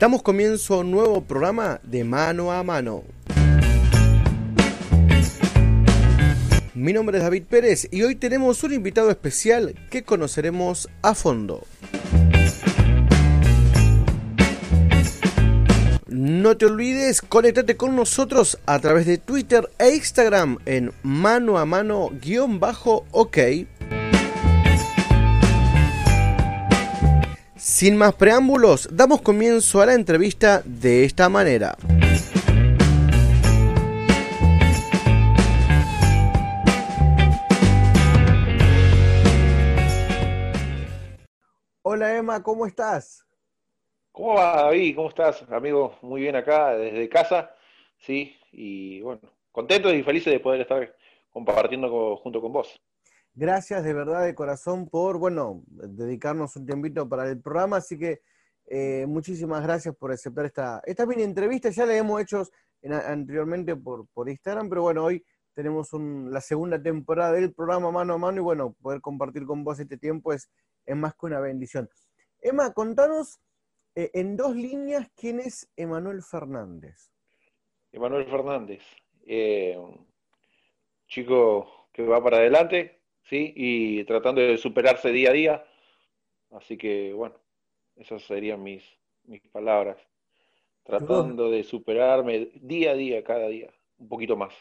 [0.00, 3.04] Damos comienzo a un nuevo programa de Mano a Mano.
[6.72, 11.66] Mi nombre es David Pérez y hoy tenemos un invitado especial que conoceremos a fondo.
[16.06, 21.66] No te olvides, conéctate con nosotros a través de Twitter e Instagram en mano a
[21.66, 23.38] mano guion bajo ok
[27.70, 31.76] Sin más preámbulos, damos comienzo a la entrevista de esta manera.
[41.82, 43.24] Hola Emma, ¿cómo estás?
[44.10, 44.96] ¿Cómo va David?
[44.96, 45.96] ¿Cómo estás, amigo?
[46.02, 47.54] Muy bien acá, desde casa,
[47.98, 49.20] sí, y bueno,
[49.52, 50.96] contentos y felices de poder estar
[51.30, 52.80] compartiendo junto con vos.
[53.34, 58.20] Gracias de verdad de corazón por, bueno, dedicarnos un tiempito para el programa, así que
[58.66, 61.70] eh, muchísimas gracias por aceptar esta, esta mini entrevista.
[61.70, 62.42] Ya la hemos hecho
[62.82, 68.18] anteriormente por, por Instagram, pero bueno, hoy tenemos la segunda temporada del programa mano a
[68.18, 70.50] mano y bueno, poder compartir con vos este tiempo es,
[70.86, 71.88] es más que una bendición.
[72.40, 73.40] Emma, contanos
[73.94, 77.10] eh, en dos líneas quién es Emanuel Fernández.
[77.92, 78.82] Emanuel Fernández,
[79.26, 79.76] eh,
[81.08, 83.52] chico que va para adelante, ¿sí?
[83.56, 85.64] Y tratando de superarse día a día.
[86.50, 87.36] Así que, bueno,
[87.96, 88.84] esas serían mis,
[89.24, 89.98] mis palabras.
[90.82, 94.52] Tratando de superarme día a día, cada día, un poquito más.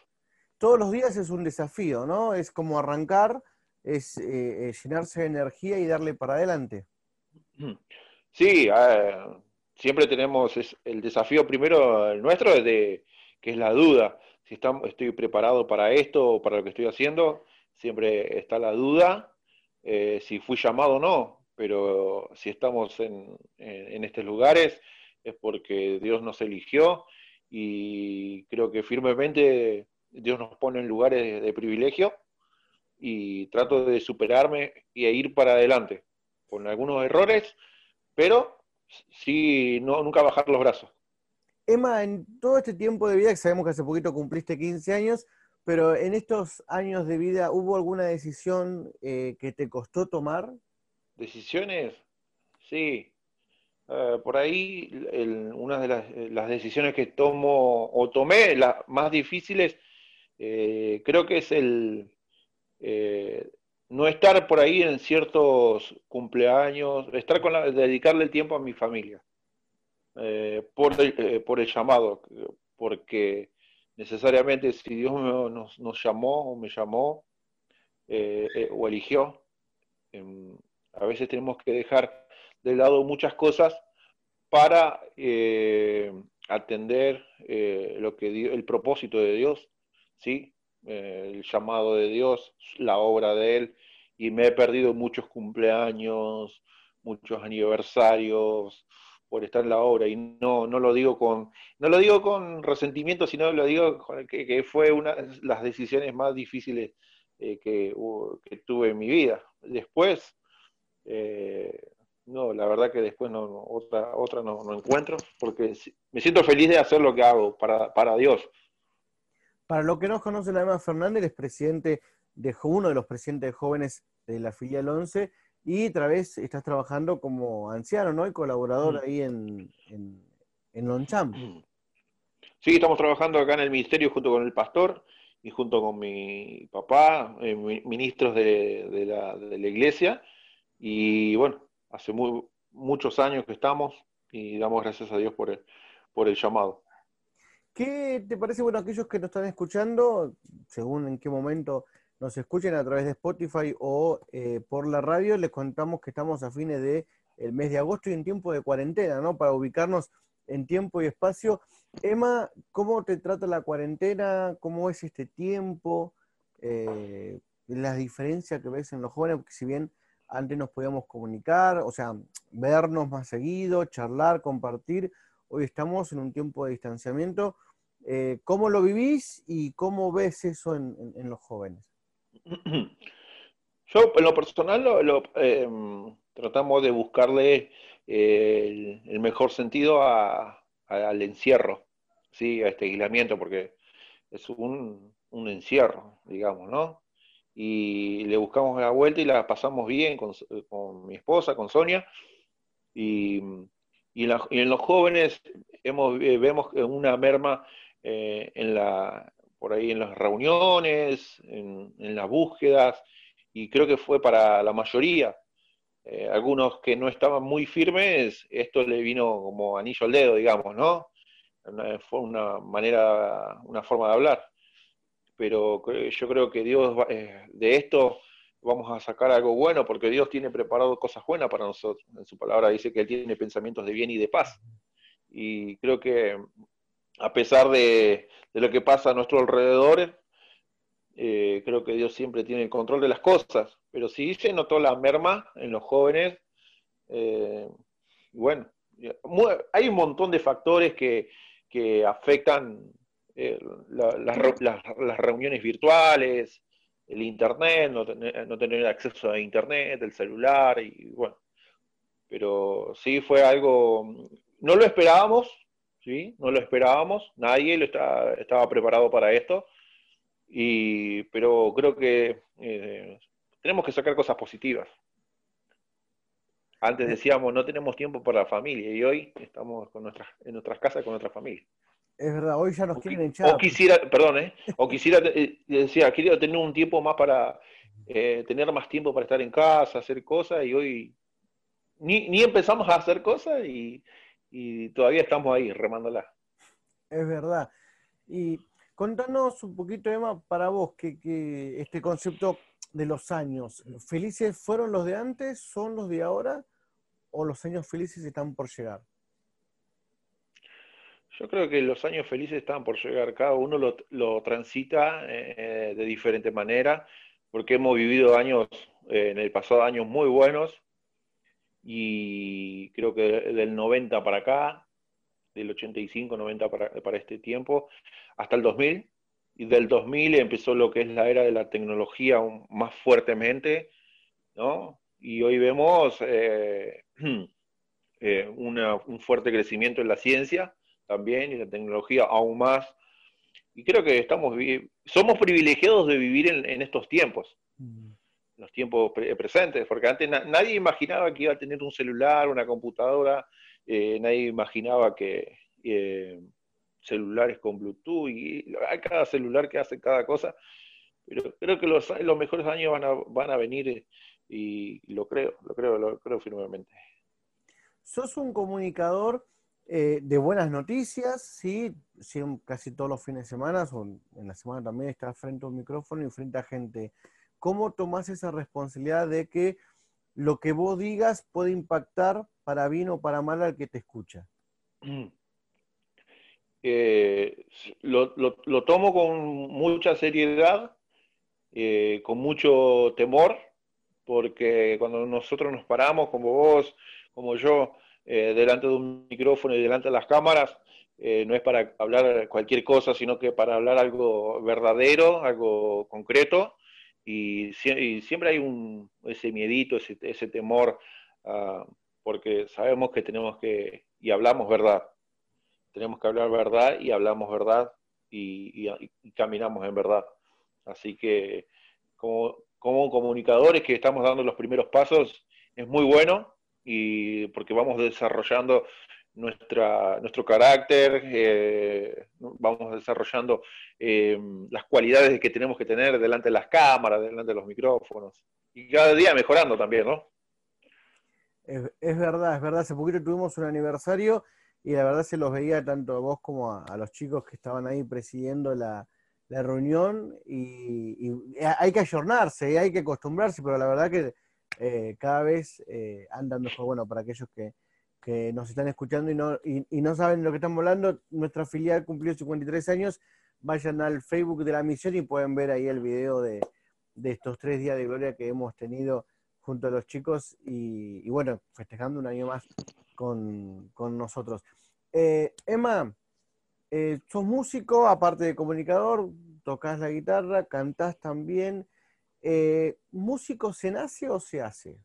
[0.57, 2.33] Todos los días es un desafío, ¿no?
[2.33, 3.41] Es como arrancar,
[3.83, 6.85] es eh, eh, llenarse de energía y darle para adelante.
[8.31, 8.69] Sí,
[9.75, 13.05] siempre tenemos el desafío primero el nuestro, de,
[13.41, 14.19] que es la duda.
[14.43, 17.45] Si estamos, estoy preparado para esto o para lo que estoy haciendo,
[17.79, 19.33] siempre está la duda
[19.83, 24.79] eh, si fui llamado o no, pero si estamos en, estos lugares
[25.23, 27.05] es porque Dios nos eligió
[27.49, 32.13] y creo que firmemente Dios nos pone en lugares de, privilegio
[32.97, 36.03] y trato de superarme y ir para adelante,
[36.47, 37.55] con algunos errores,
[38.13, 38.63] pero
[39.09, 40.91] sí, no, nunca bajar los brazos.
[41.65, 45.25] Emma, en todo este tiempo de vida, que sabemos que hace poquito cumpliste 15 años,
[45.63, 50.51] pero en estos años de vida, ¿hubo alguna decisión eh, que te costó tomar?
[51.15, 51.93] Decisiones,
[52.69, 53.11] sí.
[53.87, 54.91] Eh, por ahí,
[55.53, 59.77] una de las, decisiones que tomo o tomé, las más difíciles,
[60.37, 62.11] eh, creo que es el
[63.89, 68.73] no estar por ahí en ciertos cumpleaños, estar con la, dedicarle el tiempo a mi
[68.73, 69.21] familia,
[70.73, 70.95] por,
[71.43, 72.21] por el llamado,
[72.77, 73.49] porque
[73.99, 75.11] necesariamente si Dios
[75.51, 77.25] nos, llamó o me llamó
[78.07, 79.43] eh, eh, o eligió,
[80.13, 80.57] em,
[80.93, 82.25] a veces tenemos que dejar
[82.63, 83.77] de lado muchas cosas
[84.47, 86.13] para eh,
[86.47, 87.25] atender
[87.99, 89.69] lo que el propósito de Dios,
[90.17, 90.53] ¿sí?
[90.85, 93.75] el llamado de Dios, la obra de Él,
[94.17, 96.63] y me he perdido muchos cumpleaños,
[97.03, 98.87] muchos aniversarios,
[99.29, 100.07] por estar en la obra.
[100.07, 104.63] Y no, no lo digo con no lo digo con resentimiento sino lo digo que,
[104.63, 106.93] fue una de las decisiones más difíciles
[107.37, 107.93] eh, que,
[108.65, 109.41] tuve en mi vida.
[109.61, 110.35] Después
[111.05, 111.79] eh,
[112.25, 115.73] no la verdad que después no, otra otra no, encuentro porque
[116.11, 118.47] me siento feliz de hacer lo que hago para, para Dios.
[119.67, 122.01] Para lo que no conocen a Fernández es presidente
[122.33, 125.31] de uno de los presidentes jóvenes de la filial 11
[125.63, 128.25] y otra vez estás trabajando como anciano, ¿no?
[128.27, 129.05] Y colaborador mm.
[129.05, 130.23] ahí en, en,
[130.73, 131.31] en Loncham.
[131.31, 131.63] Mm.
[132.61, 135.03] Sí, estamos trabajando acá en el ministerio junto con el pastor
[135.41, 140.21] y junto con mi papá, eh, ministros de, la, de, la, iglesia.
[140.77, 142.11] Y bueno, hace
[142.71, 143.93] muchos años que estamos
[144.31, 145.63] y damos gracias a Dios por el,
[146.13, 146.83] por el llamado.
[147.73, 150.33] ¿Qué te parece, bueno, aquellos que nos están escuchando,
[150.67, 151.85] según en qué momento
[152.19, 156.43] nos escuchen a través de Spotify o eh, por la radio, les contamos que estamos
[156.43, 157.07] a fines del
[157.37, 159.37] el mes de agosto y en tiempo de cuarentena, ¿no?
[159.37, 160.11] Para ubicarnos
[160.47, 161.61] en tiempo y espacio.
[162.01, 164.57] Emma, ¿cómo te trata la cuarentena?
[164.59, 166.13] ¿Cómo es este tiempo?
[166.57, 169.89] Eh, las diferencias que ves en los jóvenes, porque si bien
[170.27, 172.13] antes nos podíamos comunicar, o sea,
[172.51, 175.09] vernos más seguido, charlar, compartir,
[175.47, 177.55] hoy estamos en un tiempo de distanciamiento.
[178.05, 181.89] Eh, ¿Cómo lo vivís y cómo ves eso en los jóvenes?
[183.87, 187.71] Yo, en lo personal, lo, em, tratamos de buscarle
[188.07, 191.85] eh, el, mejor sentido al encierro,
[192.31, 192.63] ¿sí?
[192.63, 193.75] a este aislamiento, porque
[194.31, 197.01] es un, encierro, digamos, ¿no?
[197.55, 200.33] Y le buscamos la vuelta y la pasamos bien con,
[201.07, 202.05] mi esposa, con Sonia,
[202.93, 203.41] y,
[204.13, 205.41] Y en, los jóvenes
[205.83, 207.65] eh, vemos una merma
[208.03, 213.01] eh, en la, por ahí en las reuniones, en, las búsquedas,
[213.53, 215.35] y creo que fue para la mayoría.
[216.05, 220.75] Eh, algunos que no estaban muy firmes, esto le vino como anillo al dedo, digamos,
[220.75, 221.07] ¿no?
[222.09, 224.43] Fue una manera, una forma de hablar.
[225.35, 228.19] Pero yo creo que Dios de esto
[228.61, 232.05] vamos a sacar algo bueno, porque Dios tiene preparado cosas buenas para nosotros.
[232.17, 234.59] En su palabra dice que Él tiene pensamientos de bien y de paz.
[235.29, 236.37] Y creo que
[237.19, 240.19] a pesar de, lo que pasa a nuestro alrededor,
[241.15, 243.77] eh, creo que Dios siempre tiene el control de las cosas.
[243.91, 246.37] Pero sí se notó la merma en los jóvenes.
[247.09, 247.69] Eh,
[248.31, 248.67] bueno,
[249.73, 251.29] hay un montón de factores que,
[252.05, 252.91] afectan
[253.35, 256.61] eh, las reuniones virtuales,
[257.07, 261.37] el internet, no tener, no tener acceso a internet, el celular, y bueno.
[262.27, 264.29] Pero sí fue algo,
[264.59, 265.49] no lo esperábamos,
[266.09, 266.35] ¿sí?
[266.39, 269.65] No lo esperábamos, nadie lo estaba preparado para esto,
[270.47, 273.19] y, pero creo que eh,
[273.61, 274.87] tenemos que sacar cosas positivas.
[276.81, 280.79] Antes decíamos, no tenemos tiempo para la familia, y hoy estamos con nuestras, en nuestras
[280.79, 281.63] casas con nuestra familia.
[282.17, 283.53] Es verdad, hoy ya nos quieren echar.
[283.53, 284.53] O quisiera, perdón, ¿eh?
[284.77, 287.59] o quisiera, eh, decía, quería tener un tiempo más para,
[288.07, 291.13] eh, tener más tiempo para estar en casa, hacer cosas, y hoy
[291.99, 294.01] ni, ni empezamos a hacer cosas y,
[294.93, 296.25] todavía estamos ahí remándola.
[297.09, 297.69] Es verdad.
[298.27, 298.57] Y
[298.95, 302.57] contanos un poquito, Emma, para vos, que, que este concepto
[302.93, 306.65] de los años, ¿felices fueron los de antes, son los de ahora,
[307.31, 309.01] o los años felices están por llegar?
[311.39, 316.05] Yo creo que los años felices están por llegar, cada uno lo, transita eh, de
[316.05, 317.07] diferente manera,
[317.51, 318.67] porque hemos vivido años,
[319.09, 320.81] eh, en el pasado años muy buenos,
[321.83, 324.87] y creo que del 90 para acá,
[325.53, 327.89] del 85, 90 para, este tiempo,
[328.37, 329.09] hasta el 2000,
[329.55, 332.39] y del 2000 empezó lo que es la era de la tecnología
[332.69, 333.89] más fuertemente,
[334.55, 334.99] ¿no?
[335.19, 337.03] Y hoy vemos eh,
[338.55, 340.73] un fuerte crecimiento en la ciencia,
[341.09, 342.87] también y la tecnología aún más.
[343.73, 344.55] Y creo que estamos
[345.05, 348.08] somos privilegiados de vivir en, estos tiempos, mm.
[348.59, 353.47] Los tiempos presentes, porque antes nadie imaginaba que iba a tener un celular, una computadora,
[353.85, 356.39] eh, nadie imaginaba que eh,
[357.01, 360.53] celulares con Bluetooth, y hay cada celular que hace cada cosa,
[361.25, 364.05] pero creo que los, los mejores años van a, van a venir
[364.47, 366.93] y lo creo, lo creo, lo creo firmemente.
[368.03, 369.45] Sos un comunicador
[369.85, 374.03] eh, de buenas noticias, sí, sí, casi todos los fines de semana, o
[374.35, 377.13] en la semana también estás frente a un micrófono y frente a gente.
[377.59, 379.77] ¿Cómo tomás esa responsabilidad de que
[380.33, 384.47] lo que vos digas puede impactar para bien o para mal al que te escucha?
[386.81, 387.65] Eh,
[388.01, 388.33] lo,
[388.85, 389.37] tomo con
[389.69, 390.95] mucha seriedad,
[391.73, 393.57] eh, con mucho temor,
[394.23, 396.95] porque cuando nosotros nos paramos, como vos,
[397.33, 397.93] como yo,
[398.25, 400.77] eh, delante de un micrófono y delante de las cámaras,
[401.17, 406.75] eh, no es para hablar cualquier cosa, sino que para hablar algo verdadero, algo concreto,
[407.25, 410.99] y, siempre hay un, ese miedito, ese, temor,
[411.45, 411.85] ah,
[412.23, 415.03] porque sabemos que tenemos que, y hablamos verdad,
[415.91, 417.91] tenemos que hablar verdad y hablamos verdad
[418.29, 418.87] y,
[419.35, 420.25] caminamos en verdad.
[420.85, 421.67] Así que
[422.15, 425.45] como, como comunicadores que estamos dando los primeros pasos,
[425.75, 428.85] es muy bueno y porque vamos desarrollando
[429.39, 433.63] nuestra, nuestro carácter, eh, vamos desarrollando
[433.97, 434.37] eh,
[434.69, 438.43] las cualidades que tenemos que tener delante de las cámaras, delante de los micrófonos,
[438.73, 440.27] y cada día mejorando también, ¿no?
[441.63, 444.43] Es, verdad, es verdad, hace poquito tuvimos un aniversario
[444.83, 447.85] y la verdad se los veía tanto a vos como a, los chicos que estaban
[447.87, 449.07] ahí presidiendo la,
[449.49, 451.31] reunión y,
[451.77, 454.33] hay que ayornarse, hay que acostumbrarse, pero la verdad que
[454.79, 456.85] eh, cada vez eh, andan mejor.
[456.85, 457.73] Bueno, para aquellos que,
[458.53, 462.05] nos están escuchando y no, y, no saben de lo que estamos hablando, nuestra filial
[462.05, 463.19] cumplió 53 años.
[463.61, 466.61] Vayan al Facebook de la misión y pueden ver ahí el video de,
[467.23, 469.25] estos tres días de gloria que hemos tenido
[469.59, 472.67] junto a los chicos y, bueno, festejando un año más
[473.15, 474.63] con, nosotros.
[475.11, 476.13] Eh, Emma,
[477.27, 479.29] sos músico, aparte de comunicador,
[479.63, 481.87] tocas la guitarra, cantás también.
[482.41, 484.97] Eh, ¿Músico se nace o se hace?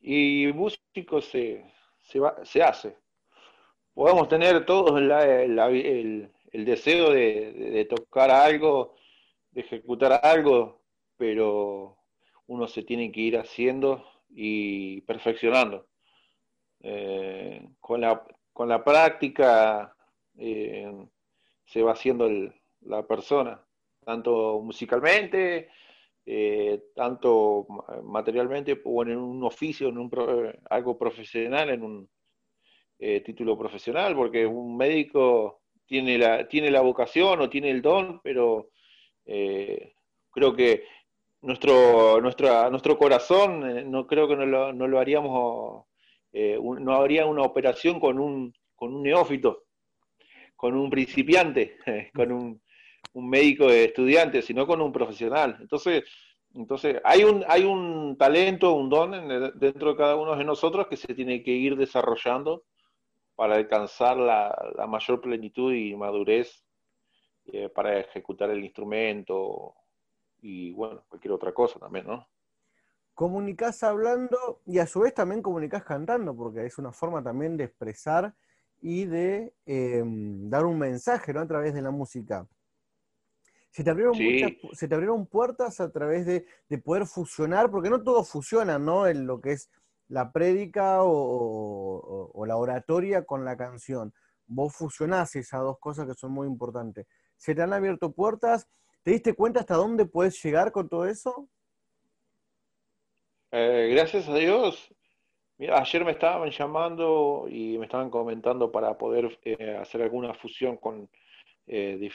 [0.00, 1.64] Y músico se,
[2.44, 2.96] se, hace.
[3.94, 8.94] Podemos tener todos el, deseo de, tocar algo,
[9.50, 10.80] de ejecutar algo,
[11.16, 11.96] pero
[12.46, 15.86] uno se tiene que ir haciendo y perfeccionando.
[16.80, 19.94] eh, con, la, con la práctica
[20.34, 22.28] se va haciendo
[22.80, 23.62] la persona,
[24.04, 25.68] tanto musicalmente,
[26.94, 27.66] tanto
[28.04, 30.10] materialmente o en un oficio, en un
[30.70, 32.08] algo profesional, en un
[33.24, 38.70] título profesional, porque un médico tiene la, tiene la vocación o tiene el don, pero
[39.26, 39.94] eh,
[40.30, 40.84] creo que
[41.42, 45.84] nuestro, nuestro, corazón, eh, no creo que no lo, no lo haríamos,
[46.32, 49.64] eh, no habría una operación con un, con un neófito,
[50.56, 51.76] con un principiante,
[52.14, 52.61] con un,
[53.12, 55.58] un médico estudiante, sino con un profesional.
[55.60, 56.04] Entonces,
[56.54, 59.10] entonces hay, un, hay un talento, un don
[59.58, 62.64] dentro de cada uno de nosotros que se tiene que ir desarrollando
[63.34, 66.64] para alcanzar la, mayor plenitud y madurez
[67.46, 69.74] eh, para ejecutar el instrumento
[70.40, 72.26] y bueno, cualquier otra cosa también, ¿no?
[73.14, 77.64] Comunicás hablando y a su vez también comunicás cantando, porque es una forma también de
[77.64, 78.34] expresar
[78.80, 81.40] y de em, dar un mensaje ¿no?
[81.40, 82.46] a través de la música.
[83.72, 88.02] Se te, abrieron se te abrieron puertas a través de, de, poder fusionar, porque no
[88.02, 89.06] todo fusiona, ¿no?
[89.06, 89.70] En lo que es
[90.12, 94.12] la prédica o, la oratoria con la canción.
[94.46, 97.06] Vos fusionás esas dos cosas que son muy importantes.
[97.38, 98.68] ¿Se te han abierto puertas?
[99.02, 101.48] ¿Te diste cuenta hasta dónde puedes llegar con todo eso?
[103.52, 104.94] Eh, gracias a Dios.
[105.56, 110.76] Mira, ayer me estaban llamando y me estaban comentando para poder eh, hacer alguna fusión
[110.76, 111.08] con,
[111.66, 112.10] eh,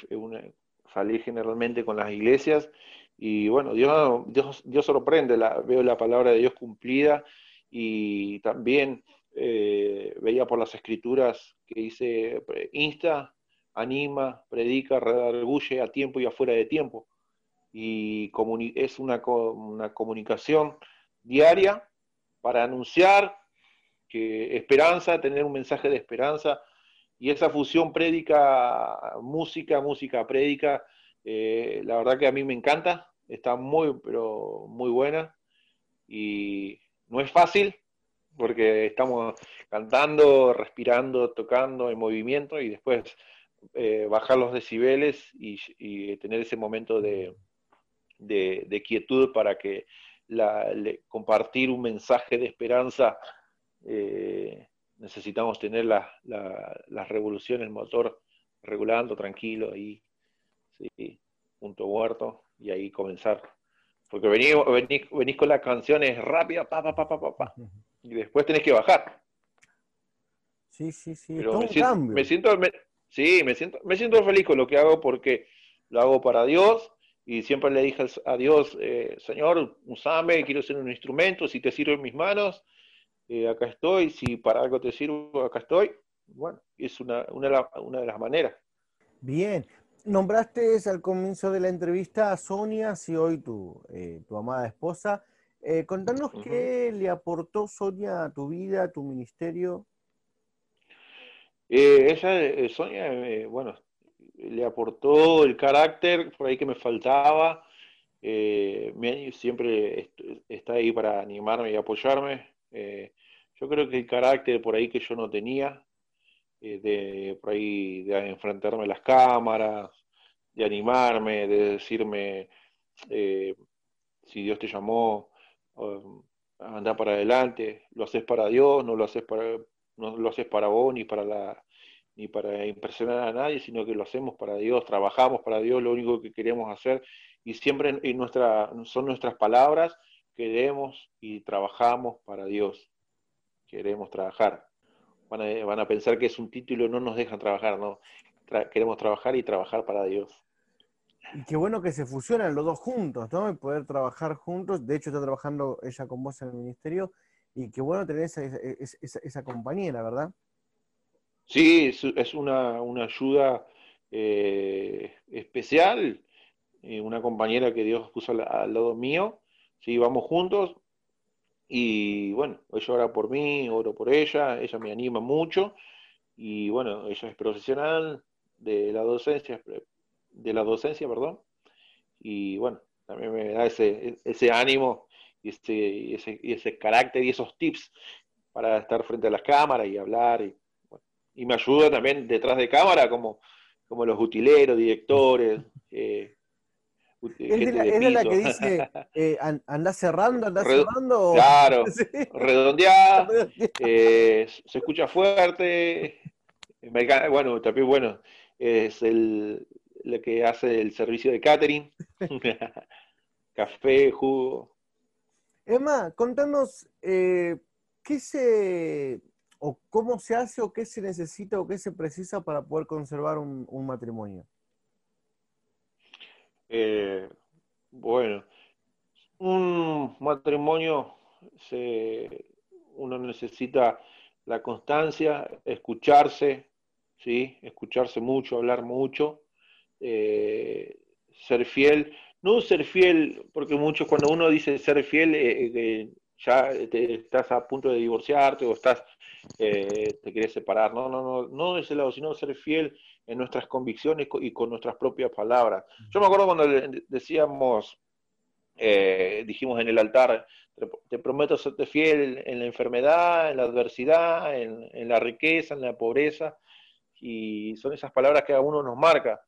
[0.98, 2.72] salir generalmente con las iglesias.
[3.18, 7.24] Y bueno, Dios, Dios, Dios sorprende, veo la palabra de Dios cumplida
[7.70, 9.04] y también
[9.36, 13.36] eh, veía por las escrituras que dice, insta,
[13.76, 17.08] anima, predica, redarguye a tiempo y afuera de tiempo.
[17.72, 18.32] Y
[18.74, 20.78] es una, una comunicación
[21.22, 21.88] diaria
[22.42, 23.38] para anunciar
[24.10, 26.60] que esperanza, tener un mensaje de esperanza,
[27.20, 30.84] y esa fusión prédica, música, música prédica,
[31.24, 35.36] eh, la verdad que a mí me encanta, está muy, pero muy buena,
[36.08, 37.76] y no es fácil
[38.38, 39.34] porque estamos
[39.70, 43.18] cantando, respirando, tocando en movimiento y después
[43.74, 47.36] eh, bajar los decibeles y, tener ese momento de,
[48.86, 49.88] quietud para que
[51.08, 53.18] compartir un mensaje de esperanza.
[53.86, 54.68] Eh,
[54.98, 58.22] necesitamos tener las revoluciones, el motor
[58.64, 60.02] regulando, tranquilo, ahí,
[60.78, 61.20] sí,
[61.60, 63.42] punto muerto, y ahí comenzar
[64.10, 64.56] porque venís,
[65.12, 67.54] venís, con las canciones rápidas, pa, pa, pa, pa, pa,
[68.02, 69.22] y después tenés que bajar.
[70.70, 71.36] Sí, sí, sí.
[71.38, 72.60] Pero me, siento, me, siento,
[73.10, 75.48] sí, me siento, me siento feliz con lo que hago porque
[75.90, 76.92] lo hago para Dios
[77.26, 81.72] y siempre le dije a Dios, eh, Señor, usame, quiero ser un instrumento, si te
[81.72, 82.64] sirvo en mis manos,
[83.28, 85.92] eh, acá estoy, si para algo te sirvo, acá estoy.
[86.28, 88.54] Bueno, es una, una, una de las maneras.
[89.22, 89.66] Bien,
[90.08, 95.26] Nombraste al comienzo de la entrevista a Sonia, si hoy tu, eh, tu amada esposa.
[95.62, 99.86] Eh, contanos qué le aportó Sonia a tu vida, a tu ministerio.
[101.68, 103.76] Eh, ella, Sonia, bueno,
[104.36, 107.66] le aportó el carácter por ahí que me faltaba.
[108.22, 110.12] siempre
[110.48, 112.48] está ahí para animarme y apoyarme.
[113.60, 115.84] Yo creo que el carácter por ahí que yo no tenía,
[116.60, 119.92] de por ahí de enfrentarme a las cámaras,
[120.54, 122.50] de animarme, de decirme
[123.10, 123.56] eh,
[124.26, 125.30] si Dios te llamó,
[126.60, 129.58] anda para adelante, lo haces para Dios, no lo haces para,
[129.98, 131.64] no lo haces para vos ni para la
[132.16, 135.92] ni para impresionar a nadie, sino que lo hacemos para Dios, trabajamos para Dios, lo
[135.92, 137.04] único que queremos hacer,
[137.44, 139.96] y siempre en nuestra, son nuestras palabras,
[140.36, 142.90] queremos y trabajamos para Dios,
[143.68, 144.68] queremos trabajar.
[145.30, 148.00] Van a, van a pensar que es un título, no nos dejan trabajar, no,
[148.72, 150.44] queremos trabajar y trabajar para Dios.
[151.34, 153.50] Y qué bueno que se fusionan los dos juntos, ¿no?
[153.50, 154.86] Y poder trabajar juntos.
[154.86, 157.12] De hecho, está trabajando ella con vos en el ministerio.
[157.54, 160.32] Y qué bueno tener esa, esa, compañera, ¿verdad?
[161.46, 163.66] Sí, es una, ayuda
[164.12, 166.22] eh, especial.
[166.84, 169.40] Eh, una compañera que Dios puso al, lado mío.
[169.80, 170.76] Sí, vamos juntos.
[171.68, 174.62] Y bueno, ella ora por mí, oro por ella.
[174.62, 175.76] Ella me anima mucho.
[176.36, 178.24] Y bueno, ella es profesional
[178.58, 179.62] de la docencia,
[180.32, 181.40] de la docencia, perdón.
[182.20, 185.08] Y bueno, también me da ese, ese ánimo
[185.42, 187.92] y ese, ese, ese carácter y esos tips
[188.52, 190.42] para estar frente a las cámaras y hablar.
[190.42, 190.56] Y,
[191.36, 193.40] y me ayuda también detrás de cámara, como,
[193.88, 196.37] como los utileros, directores, eh,
[197.40, 201.34] ¿Es de, la, que dice, eh, anda cerrando, anda cerrando?
[201.34, 201.86] Claro,
[202.34, 203.28] redondeada,
[203.80, 206.20] eh, se escucha fuerte.
[207.30, 208.20] Bueno, también bueno,
[208.60, 209.68] es el,
[210.04, 211.92] lo que hace el servicio de catering.
[213.54, 214.76] Café, jugo.
[215.66, 217.58] Emma, contanos, eh,
[218.04, 219.22] ¿qué se,
[219.60, 223.38] o cómo se hace, o qué se necesita, o qué se precisa para poder conservar
[223.38, 224.46] un, matrimonio?
[226.70, 227.28] Eh,
[227.92, 228.44] bueno,
[229.40, 231.16] un matrimonio
[231.70, 232.46] se,
[232.96, 234.00] uno necesita
[234.46, 236.70] la constancia, escucharse,
[237.18, 237.58] ¿sí?
[237.62, 239.42] escucharse mucho, hablar mucho,
[240.00, 240.98] eh,
[241.48, 246.10] ser fiel no ser fiel, porque muchos cuando uno dice ser fiel, eh, eh
[246.40, 249.04] ya estás a punto de divorciarte o estás,
[249.58, 250.94] eh, te quieres separar.
[250.94, 252.96] No, no, no, no de ese lado, sino ser fiel
[253.28, 255.84] en nuestras convicciones y con nuestras propias palabras.
[256.10, 256.66] Yo me acuerdo cuando
[257.08, 258.00] decíamos,
[258.76, 260.48] eh, dijimos en el altar,
[261.10, 265.82] te prometo serte fiel en la enfermedad, en la adversidad, en, en la riqueza, en
[265.82, 266.58] la pobreza,
[267.20, 269.42] y son esas palabras que a uno nos marca.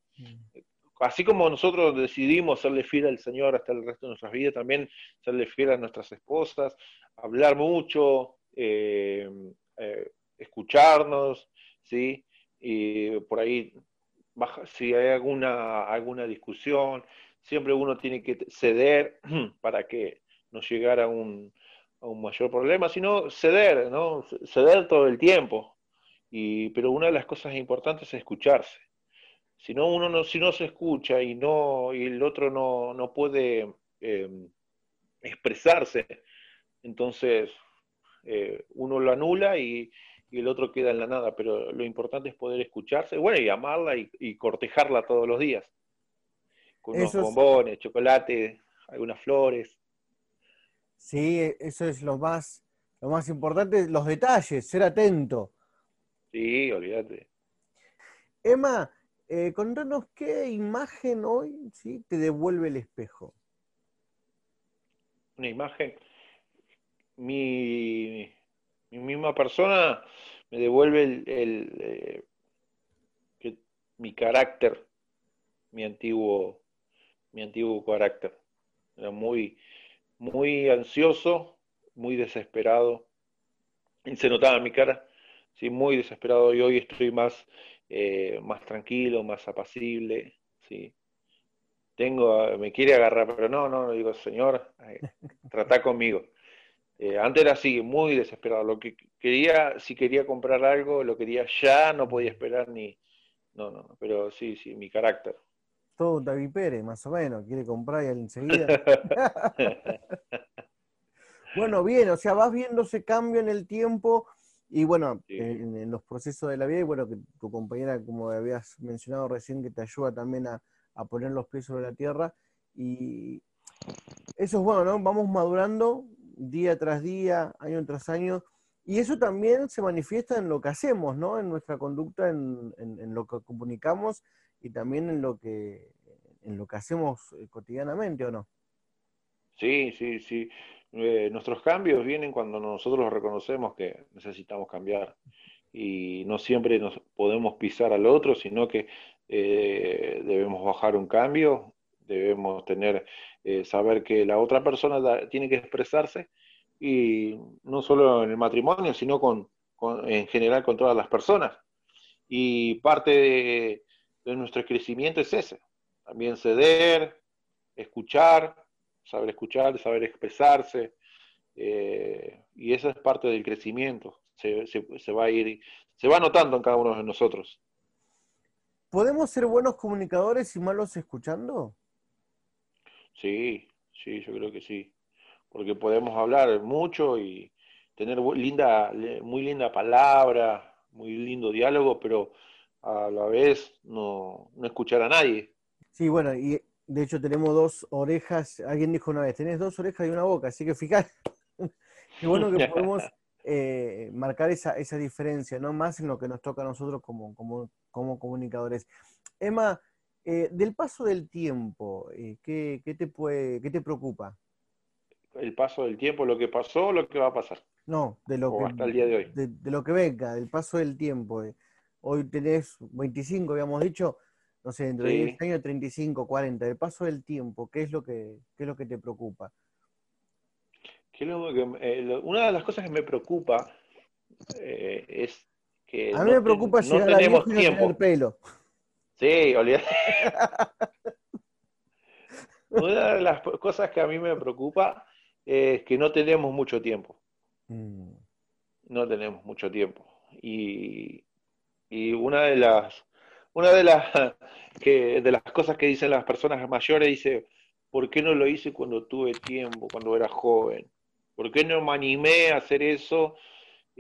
[0.99, 4.89] Así como nosotros decidimos serle fiel al Señor hasta el resto de nuestras vidas, también
[5.23, 6.75] serle fiel a nuestras esposas,
[7.15, 9.29] hablar mucho, eh,
[9.77, 11.49] eh, escucharnos,
[11.83, 12.25] ¿sí?
[12.59, 13.73] Y por ahí,
[14.65, 17.03] si hay alguna, alguna discusión,
[17.41, 19.19] siempre uno tiene que ceder
[19.61, 21.53] para que no llegara a un,
[22.01, 24.25] a un mayor problema, sino ceder, ¿no?
[24.45, 25.77] Ceder todo el tiempo.
[26.31, 28.79] Y, pero una de las cosas importantes es escucharse
[29.59, 33.73] si no uno no, si no se escucha y no, y el otro no, puede
[33.99, 34.49] em,
[35.21, 36.07] expresarse,
[36.81, 37.51] entonces
[38.23, 39.91] eh, uno lo anula y,
[40.31, 41.35] el otro queda en la nada.
[41.35, 45.63] Pero lo importante es poder escucharse, bueno, y amarla y, cortejarla todos los días.
[46.81, 49.77] Con unos bombones, chocolate, algunas flores.
[50.97, 52.63] Sí, eso es lo más,
[53.01, 55.51] lo más importante, los detalles, ser atento.
[56.31, 57.27] Sí, olvídate.
[58.43, 58.91] Emma,
[59.27, 62.03] eh, contanos qué imagen hoy ¿sí?
[62.07, 63.33] te devuelve el espejo.
[65.37, 65.95] Una imagen.
[67.17, 68.33] Mi,
[68.97, 70.01] misma persona
[70.51, 71.23] me devuelve el,
[71.79, 72.23] eh,
[73.97, 74.87] mi carácter,
[75.71, 76.59] mi antiguo,
[77.31, 78.33] mi antiguo carácter.
[78.95, 79.57] Era muy,
[80.17, 81.57] muy ansioso,
[81.95, 83.05] muy desesperado.
[84.05, 85.05] Y se notaba en mi cara,
[85.55, 86.53] sí, muy desesperado.
[86.53, 87.45] Y hoy estoy más
[87.89, 90.35] eh, más tranquilo, más apacible,
[90.67, 90.93] ¿sí?
[91.95, 94.99] Tengo, me quiere agarrar, pero no, no, digo, señor, eh,
[95.49, 96.21] trata conmigo.
[96.99, 98.63] Eh, antes era así, muy desesperado.
[98.63, 102.97] Lo que quería, si quería comprar algo, lo quería ya, no podía esperar ni.
[103.53, 105.35] No, no, pero sí, sí, mi carácter.
[105.95, 108.67] Todo David Pérez, más o menos, quiere comprar y enseguida.
[111.55, 114.27] bueno, bien, o sea, vas viendo ese cambio en el tiempo
[114.69, 118.79] y bueno, en, los procesos de la vida, y bueno, que tu compañera, como habías
[118.79, 120.61] mencionado recién, que te ayuda también a,
[121.09, 122.35] poner los pies sobre la tierra.
[122.75, 123.41] Y
[124.35, 124.99] eso es bueno, ¿no?
[124.99, 126.05] Vamos madurando
[126.39, 128.43] día tras día, año tras año.
[128.85, 131.39] Y eso también se manifiesta en lo que hacemos, ¿no?
[131.39, 134.23] En nuestra conducta, en, en, lo que comunicamos
[134.61, 135.91] y también en lo que,
[136.43, 138.47] en lo que hacemos eh, cotidianamente, ¿o no?
[139.57, 140.49] Sí, sí, sí.
[140.93, 145.15] Eh, nuestros cambios vienen cuando nosotros reconocemos que necesitamos cambiar
[145.71, 148.87] y no siempre nos podemos pisar al otro, sino que
[149.27, 151.75] eh, debemos bajar un cambio,
[152.09, 153.05] debemos tener,
[153.43, 156.29] eh, saber que la otra persona tiene que expresarse
[156.79, 159.49] y no solo en el matrimonio, sino con,
[160.05, 161.57] en general con todas las personas.
[162.27, 165.59] Y parte de, nuestro crecimiento es ese,
[166.03, 167.19] también ceder,
[167.75, 168.55] escuchar,
[169.03, 170.93] saber escuchar, saber expresarse,
[171.55, 175.59] eh, y esa es parte del crecimiento, se, se, va a ir,
[175.95, 177.59] se va notando en cada uno de nosotros.
[178.89, 181.75] ¿Podemos ser buenos comunicadores y malos escuchando?
[183.13, 183.67] Sí,
[184.03, 184.93] sí, yo creo que sí,
[185.49, 187.51] porque podemos hablar mucho y
[187.95, 188.91] tener linda,
[189.21, 192.31] muy linda palabra, muy lindo diálogo, pero
[192.81, 195.53] a la vez no, no escuchar a nadie.
[195.91, 198.61] Sí, bueno, y de hecho, tenemos dos orejas.
[198.61, 201.11] Alguien dijo una vez, tenés dos orejas y una boca, así que fíjate.
[202.19, 203.03] Qué bueno que podemos
[203.43, 205.71] eh, marcar esa, esa diferencia, ¿no?
[205.71, 208.87] Más en lo que nos toca a nosotros como, como, como comunicadores.
[209.39, 209.79] Emma,
[210.25, 214.37] eh, del paso del tiempo, eh, ¿qué, te puede, ¿qué te preocupa?
[215.35, 217.59] El paso del tiempo, lo que pasó o lo que va a pasar.
[217.85, 219.31] No, de lo que, hasta el día de hoy.
[219.33, 221.43] De, de, lo que venga, del paso del tiempo.
[222.01, 224.17] Hoy tenés 25, habíamos dicho,
[224.63, 228.03] no sé, dentro de 10 años, 35, 40, el paso del tiempo, ¿qué es lo
[228.03, 229.51] que, qué es lo que te preocupa?
[231.21, 233.69] Eh, una de las cosas que me preocupa
[234.57, 235.45] eh, es
[235.85, 237.89] que a mí me preocupa no tenemos tiempo.
[237.89, 238.37] el pelo.
[239.19, 239.85] Sí, olvídate.
[242.69, 245.05] una de las cosas que a mí me preocupa
[245.45, 247.17] es que no tenemos mucho tiempo.
[247.67, 248.11] Mm.
[248.87, 250.05] No tenemos mucho tiempo.
[250.41, 251.23] Y,
[251.89, 253.05] y una de las
[253.53, 254.05] una de las
[254.81, 257.47] que de las cosas que dicen las personas mayores dice,
[257.89, 260.89] ¿por qué no lo hice cuando tuve tiempo, cuando era joven?
[261.35, 263.35] ¿Por qué no me animé a hacer eso?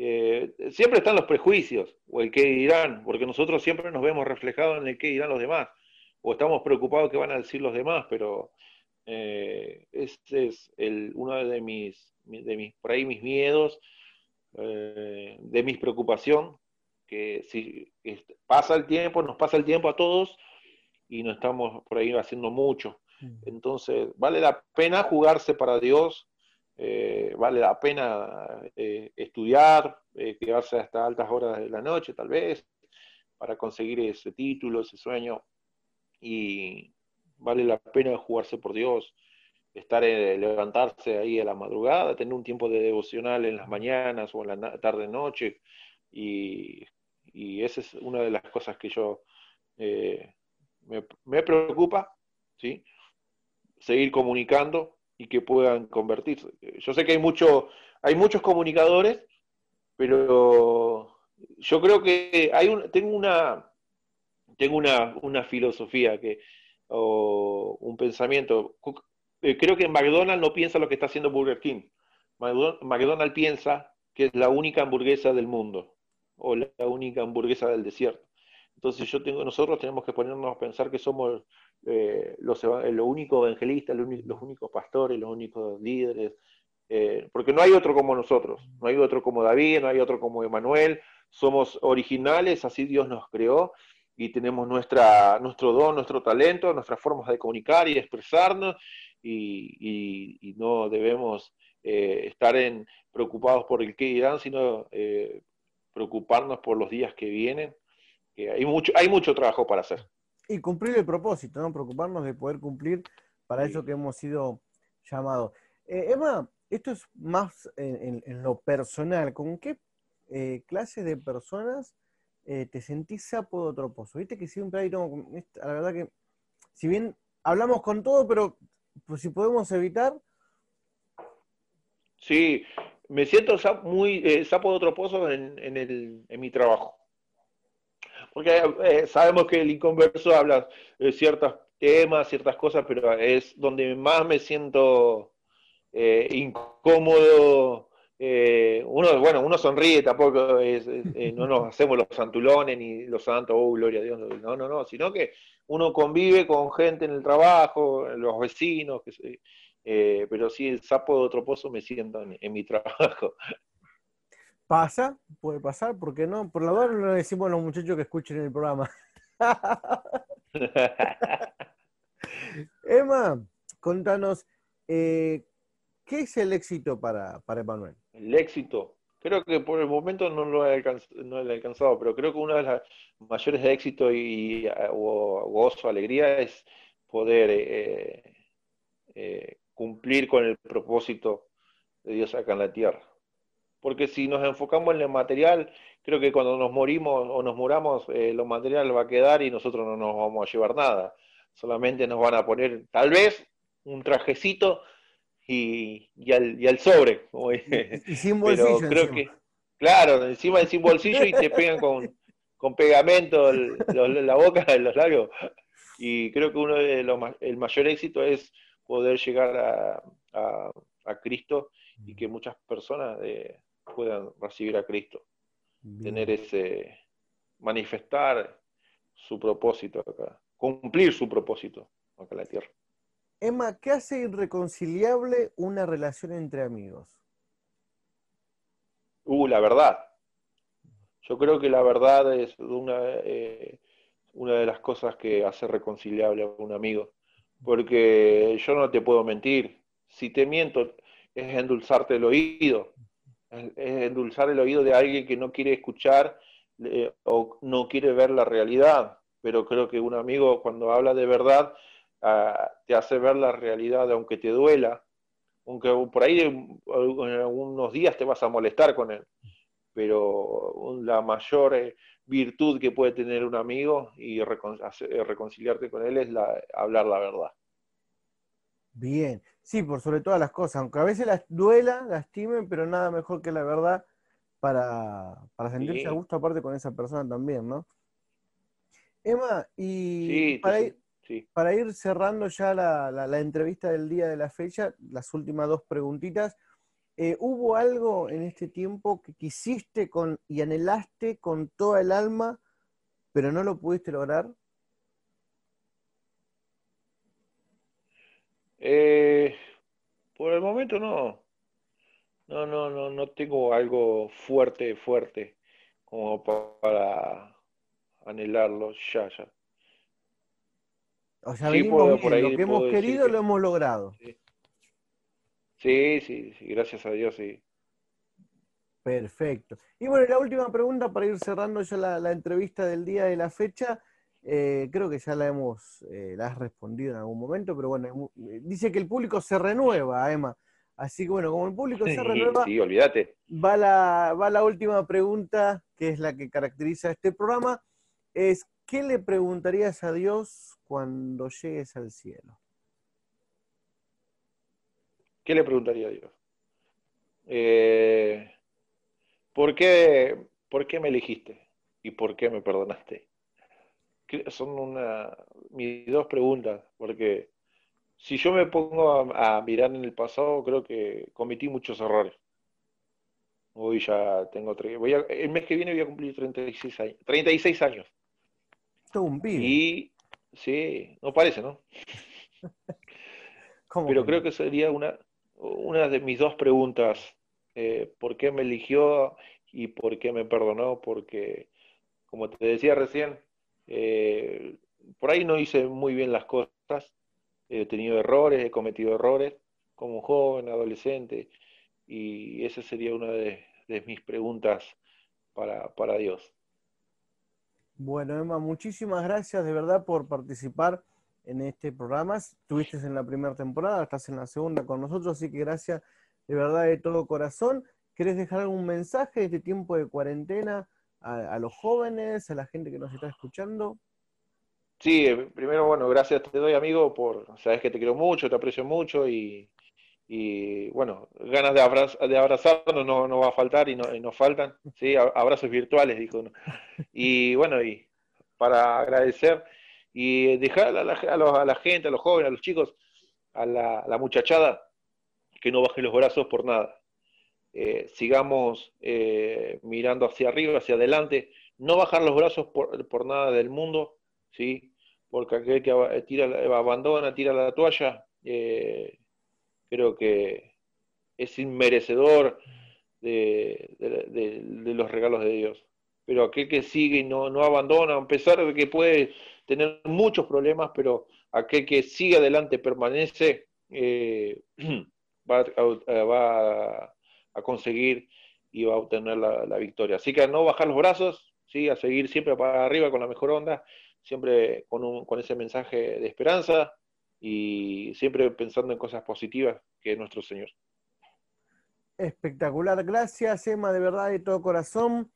[0.01, 4.77] Eh, siempre están los prejuicios o el qué dirán, porque nosotros siempre nos vemos reflejados
[4.77, 5.67] en el qué dirán los demás,
[6.21, 8.53] o estamos preocupados qué van a decir los demás, pero
[9.05, 13.77] eh, ese es el, uno de mis, de mis, por ahí mis miedos,
[14.53, 16.55] eh, de mis preocupación,
[17.05, 17.91] que si
[18.47, 20.37] pasa el tiempo, nos pasa el tiempo a todos
[21.09, 23.01] y no estamos por ahí haciendo mucho.
[23.45, 26.28] Entonces, vale la pena jugarse para Dios,
[26.81, 32.29] eh, vale la pena eh, estudiar, eh, quedarse hasta altas horas de la noche tal
[32.29, 32.65] vez,
[33.37, 35.43] para conseguir ese título, ese sueño,
[36.21, 36.89] y
[37.35, 39.13] vale la pena jugarse por Dios,
[39.73, 44.41] estar levantarse ahí a la madrugada, tener un tiempo de devocional en las mañanas o
[44.43, 45.59] en la tarde noche,
[46.13, 46.85] y,
[47.25, 49.23] y esa es una de las cosas que yo
[49.75, 52.15] me, me preocupa,
[52.55, 52.85] ¿sí?
[53.79, 56.47] seguir comunicando, y que puedan convertirse.
[56.79, 57.69] Yo sé que hay, mucho,
[58.01, 59.19] hay muchos comunicadores,
[59.97, 61.19] pero
[61.57, 63.69] yo creo que hay un, tengo una
[64.57, 66.39] tengo una, una filosofía que,
[66.87, 68.77] o un pensamiento.
[69.41, 71.83] Eh, creo que McDonald's no piensa lo que está haciendo Burger King.
[72.39, 75.95] McDonald's piensa que es la única hamburguesa del mundo
[76.37, 78.25] o la única hamburguesa del desierto.
[78.79, 81.43] Entonces yo tengo, nosotros tenemos que ponernos a pensar que somos
[81.85, 86.31] eh, los, los únicos evangelistas, los, únicos pastores, los únicos líderes,
[86.87, 90.17] eh, porque no hay otro como nosotros, no hay otro como David, no hay otro
[90.17, 93.73] como Emanuel, somos originales, así Dios nos creó
[94.15, 98.77] y tenemos nuestra, nuestro don, nuestro talento, nuestras formas de comunicar y expresarnos
[99.21, 104.87] y, no debemos eh, estar en, preocupados por el qué dirán, sino
[105.91, 107.75] preocuparnos por los días que vienen
[108.47, 110.07] hay mucho, hay mucho trabajo para hacer.
[110.47, 111.71] Y cumplir el propósito, ¿no?
[111.71, 113.03] Preocuparnos de poder cumplir
[113.45, 114.61] para eso que hemos sido
[115.09, 115.51] llamados.
[115.85, 119.33] Eh, Emma, esto es más en, lo personal.
[119.33, 119.79] ¿Con qué
[120.29, 121.95] eh, clase de personas
[122.45, 124.19] eh, te sentís sapo de troposo?
[124.19, 125.09] Viste que siempre hay, no,
[125.55, 126.09] la verdad que,
[126.73, 128.57] si bien hablamos con todo, pero
[129.05, 130.13] pues, si podemos evitar.
[132.17, 132.63] Sí,
[133.07, 136.98] me siento muy sapo de otro pozo en, en mi trabajo
[138.33, 143.95] porque eh, sabemos que el inconverso habla de ciertos temas, ciertas cosas, pero es donde
[143.95, 145.33] más me siento
[145.91, 147.89] eh, incómodo.
[148.21, 153.55] Eh, uno, bueno, uno sonríe, tampoco es, no nos hacemos los santulones ni los santos,
[153.57, 155.31] oh, gloria a Dios, no, no, no, sino que
[155.67, 159.39] uno convive con gente en el trabajo, los vecinos, que,
[160.29, 163.35] pero sí, el sapo de otro pozo me siento en mi trabajo.
[164.69, 166.51] Pasa, puede pasar, ¿por qué no?
[166.51, 168.87] Por la verdad no le decimos a los muchachos que escuchen el programa.
[172.83, 173.43] Emma,
[173.79, 174.45] contanos,
[174.87, 175.43] eh,
[176.05, 177.95] ¿qué es el éxito para, para Emanuel?
[178.13, 178.97] El éxito.
[179.17, 182.81] Creo que por el momento no lo he alcanzado, pero creo que uno de los
[183.27, 186.63] mayores éxitos y, o, gozo, alegría es
[187.07, 188.23] poder eh,
[189.15, 191.47] eh, cumplir con el propósito
[192.03, 193.08] de Dios acá en la tierra
[193.81, 195.71] porque si nos enfocamos en el material,
[196.03, 199.51] creo que cuando nos morimos o nos muramos, eh, lo material va a quedar y
[199.51, 201.13] nosotros no nos vamos a llevar nada.
[201.53, 203.45] Solamente nos van a poner, tal vez,
[203.83, 204.81] un trajecito
[205.47, 207.27] y, y, al, sobre.
[208.05, 208.77] y, sin bolsillo.
[208.79, 209.29] Pero creo que,
[209.77, 212.15] claro, encima sin bolsillo y te pegan con,
[212.57, 215.29] con pegamento la boca, los labios.
[215.97, 218.53] Y creo que uno de los el mayor éxito es
[218.85, 220.03] poder llegar a,
[221.05, 221.71] a, Cristo
[222.05, 223.59] y que muchas personas eh,
[223.93, 225.23] puedan recibir a Cristo,
[226.01, 226.97] tener ese,
[227.59, 228.59] manifestar
[229.13, 232.69] su propósito acá, cumplir su propósito acá en la tierra.
[233.41, 237.21] Emma, ¿qué hace irreconciliable una relación entre amigos?
[239.23, 239.99] Uh, la verdad.
[241.21, 243.79] Yo creo que la verdad es una, eh,
[244.33, 247.11] una de las cosas que hace reconciliable a un amigo.
[247.63, 249.83] Porque yo no te puedo mentir.
[250.07, 250.95] Si te miento,
[251.35, 252.93] es endulzarte el oído
[253.51, 256.39] es endulzar el oído de alguien que no quiere escuchar
[256.83, 259.17] eh, o no quiere ver la realidad.
[259.41, 261.73] pero creo que un amigo cuando habla de verdad
[262.21, 265.03] ah, te hace ver la realidad, aunque te duela,
[265.65, 269.23] aunque por ahí en algunos días te vas a molestar con él,
[269.93, 276.29] pero la mayor eh, virtud que puede tener un amigo y reconciliarte con él es
[276.29, 277.51] la, hablar la verdad.
[278.93, 283.11] Bien, sí, por sobre todas las cosas, aunque a veces las duela, lastimen, pero nada
[283.11, 284.03] mejor que la verdad
[284.59, 287.85] para, sentirse a gusto aparte con esa persona también, ¿no?
[289.23, 290.99] Emma, y para, ir,
[291.53, 296.57] para, ir, cerrando ya la, entrevista del día de la fecha, las últimas dos preguntitas,
[297.15, 302.59] eh, ¿hubo algo en este tiempo que quisiste con, y anhelaste con toda el alma,
[303.33, 304.49] pero no lo pudiste lograr?
[308.79, 309.55] Eh,
[310.35, 311.43] por el momento no.
[312.47, 315.57] No, no, no, no tengo algo fuerte, fuerte
[316.03, 317.55] como para
[318.25, 319.47] anhelarlo ya, ya.
[321.41, 324.13] O sea, venimos por, lo que hemos querido lo hemos logrado.
[325.77, 326.19] Sí.
[326.21, 327.61] sí, sí, gracias a Dios, sí.
[329.03, 329.77] Perfecto.
[329.99, 333.49] Y bueno, la última pregunta para ir cerrando ya la, entrevista del día de la
[333.49, 334.03] fecha.
[334.43, 338.31] Eh, creo que ya la hemos eh, la has respondido en algún momento, pero bueno,
[338.35, 340.55] dice que el público se renueva, Emma.
[340.95, 343.35] Así que bueno, como el público se renueva, sí, olvídate.
[343.49, 347.81] Va, la, va la última pregunta, que es la que caracteriza este programa,
[348.33, 352.59] es ¿qué le preguntarías a Dios cuando llegues al cielo?
[355.43, 356.31] ¿Qué le preguntaría a Dios?
[357.47, 358.51] Eh,
[359.53, 360.37] ¿por, qué,
[360.69, 361.69] ¿Por qué me elegiste?
[362.03, 363.28] ¿Y por qué me perdonaste?
[364.47, 365.35] Son una,
[365.71, 367.49] mis dos preguntas, porque
[368.17, 372.33] si yo me pongo a, mirar en el pasado, creo que cometí muchos errores.
[373.73, 377.15] Hoy ya tengo voy el mes que viene voy a cumplir 36 años.
[377.25, 378.07] 36 años.
[379.15, 380.11] un Y
[380.53, 381.79] sí, no parece, ¿no?
[384.07, 385.17] Pero creo que sería una,
[385.55, 387.35] una de mis dos preguntas.
[387.75, 389.37] Eh, ¿Por qué me eligió
[389.71, 390.99] y por qué me perdonó?
[391.01, 391.69] Porque,
[392.25, 393.39] como te decía recién,
[393.91, 394.77] eh,
[395.17, 396.71] por ahí no hice muy bien las cosas
[397.69, 399.55] he tenido errores, he cometido errores
[399.95, 401.49] como joven, adolescente,
[402.07, 403.65] y esa sería una de,
[404.05, 404.83] mis preguntas
[405.53, 406.53] para, para, Dios.
[407.95, 411.03] Bueno, Emma, muchísimas gracias de verdad por participar
[411.43, 412.37] en este programa.
[412.37, 416.01] Estuviste en la primera temporada, estás en la segunda con nosotros, así que gracias
[416.47, 417.83] de verdad de todo corazón.
[418.13, 420.87] ¿Querés dejar algún mensaje de este tiempo de cuarentena
[421.21, 423.97] a los jóvenes, a la gente que nos está escuchando?
[424.99, 428.55] Sí, eh, primero, bueno, gracias te doy, amigo, por, sabes que te quiero mucho, te
[428.55, 429.69] aprecio mucho y,
[430.91, 435.15] bueno, ganas de, de abrazarnos no, no, va a faltar y, no, nos faltan, ¿sí?
[435.15, 436.51] Abrazos virtuales, dijo uno.
[437.13, 438.05] Y bueno, y
[438.57, 439.63] para agradecer
[440.11, 442.93] y dejar a la, a, la gente, a los jóvenes, a los chicos,
[443.53, 444.81] a la, muchachada,
[445.61, 446.98] que no bajen los brazos por nada.
[447.81, 453.51] Eh, sigamos eh, mirando hacia arriba, hacia adelante, no bajar los brazos por, por nada
[453.51, 454.17] del mundo,
[454.51, 454.91] ¿sí?
[455.29, 456.43] Porque aquel que tira,
[456.77, 459.19] abandona, tira la toalla, eh,
[459.89, 460.75] creo que
[461.37, 462.59] es inmerecedor
[463.21, 463.95] de,
[464.85, 465.85] los regalos de Dios.
[466.25, 469.33] Pero aquel que sigue y no, no abandona, a pesar de que puede
[469.65, 474.63] tener muchos problemas, pero aquel que sigue adelante, permanece, eh,
[475.49, 475.63] va,
[476.25, 477.13] va,
[477.53, 478.29] a conseguir
[478.71, 480.17] y va a obtener la, victoria.
[480.17, 481.89] Así que a no bajar los brazos, ¿sí?
[481.89, 483.83] a seguir siempre para arriba con la mejor onda
[484.21, 486.93] siempre con, con ese mensaje de esperanza
[487.39, 490.69] y siempre pensando en cosas positivas que es nuestro Señor.
[492.17, 495.31] Espectacular, gracias Emma, de verdad, de todo corazón.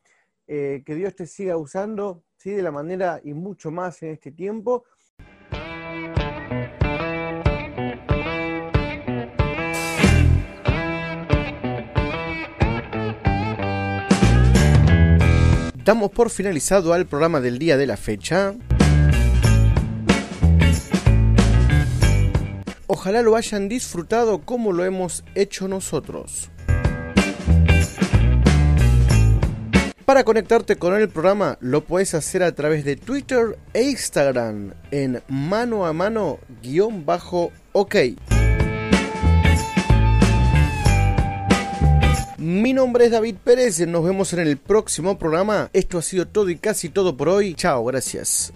[0.45, 2.51] Eh, que Dios te siga usando, ¿sí?
[2.51, 4.83] de la manera y mucho más en este tiempo.
[15.85, 18.53] Damos por finalizado al programa del día de la fecha.
[22.87, 26.49] Ojalá lo hayan disfrutado como lo hemos hecho nosotros.
[30.05, 35.21] Para conectarte con el programa lo puedes hacer a través de Twitter e Instagram en
[35.27, 37.95] mano a mano guion bajo ok.
[42.43, 45.69] Mi nombre es David Pérez, nos vemos en el próximo programa.
[45.71, 47.53] Esto ha sido todo y casi todo por hoy.
[47.53, 48.51] Chao, gracias.